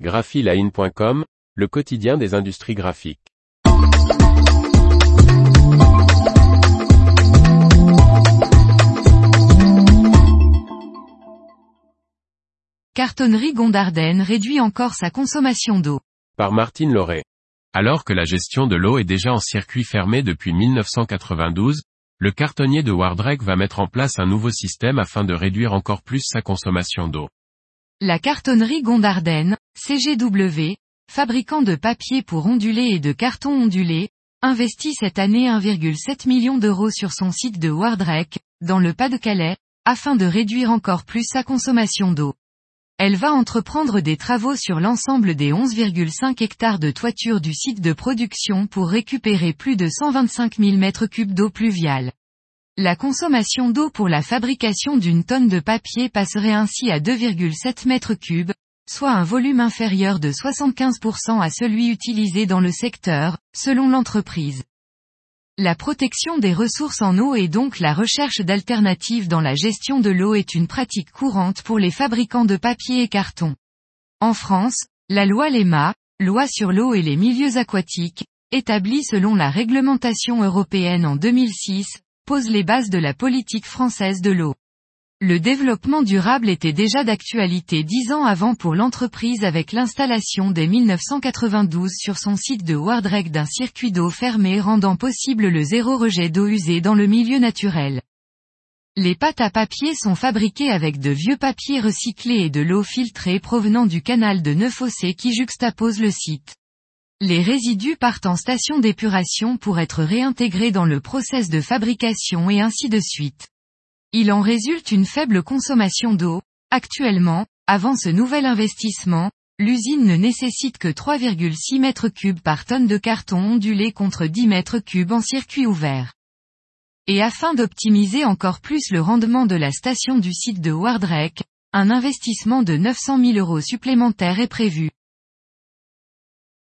[0.00, 1.24] graphiline.com,
[1.54, 3.20] le quotidien des industries graphiques.
[12.94, 16.00] Cartonnerie Gondardenne réduit encore sa consommation d'eau.
[16.36, 17.22] Par Martine Lauré.
[17.72, 21.82] Alors que la gestion de l'eau est déjà en circuit fermé depuis 1992,
[22.18, 26.02] le cartonnier de Wardrek va mettre en place un nouveau système afin de réduire encore
[26.02, 27.28] plus sa consommation d'eau.
[28.00, 30.74] La cartonnerie Gondardenne, CGW,
[31.10, 34.08] fabricant de papier pour ondulés et de carton ondulé,
[34.42, 40.16] investit cette année 1,7 million d'euros sur son site de Wardrek, dans le Pas-de-Calais, afin
[40.16, 42.34] de réduire encore plus sa consommation d'eau.
[42.98, 47.92] Elle va entreprendre des travaux sur l'ensemble des 11,5 hectares de toiture du site de
[47.92, 52.10] production pour récupérer plus de 125 000 mètres cubes d'eau pluviale.
[52.76, 58.14] La consommation d'eau pour la fabrication d'une tonne de papier passerait ainsi à 2,7 mètres
[58.14, 58.50] cubes,
[58.90, 64.64] soit un volume inférieur de 75% à celui utilisé dans le secteur, selon l'entreprise.
[65.56, 70.10] La protection des ressources en eau et donc la recherche d'alternatives dans la gestion de
[70.10, 73.54] l'eau est une pratique courante pour les fabricants de papier et carton.
[74.18, 79.50] En France, la loi LEMA, loi sur l'eau et les milieux aquatiques, établie selon la
[79.50, 84.54] réglementation européenne en 2006, pose les bases de la politique française de l'eau.
[85.20, 91.90] Le développement durable était déjà d'actualité dix ans avant pour l'entreprise avec l'installation dès 1992
[91.96, 96.46] sur son site de Wardrek d'un circuit d'eau fermé rendant possible le zéro rejet d'eau
[96.46, 98.00] usée dans le milieu naturel.
[98.96, 103.38] Les pâtes à papier sont fabriquées avec de vieux papiers recyclés et de l'eau filtrée
[103.38, 106.54] provenant du canal de Neuf-Fossé qui juxtapose le site.
[107.20, 112.60] Les résidus partent en station d'épuration pour être réintégrés dans le process de fabrication et
[112.60, 113.48] ainsi de suite.
[114.12, 116.42] Il en résulte une faible consommation d'eau.
[116.70, 122.96] Actuellement, avant ce nouvel investissement, l'usine ne nécessite que 3,6 mètres cubes par tonne de
[122.96, 126.14] carton ondulé contre 10 mètres cubes en circuit ouvert.
[127.06, 131.90] Et afin d'optimiser encore plus le rendement de la station du site de Wardrek, un
[131.90, 134.90] investissement de 900 000 euros supplémentaires est prévu.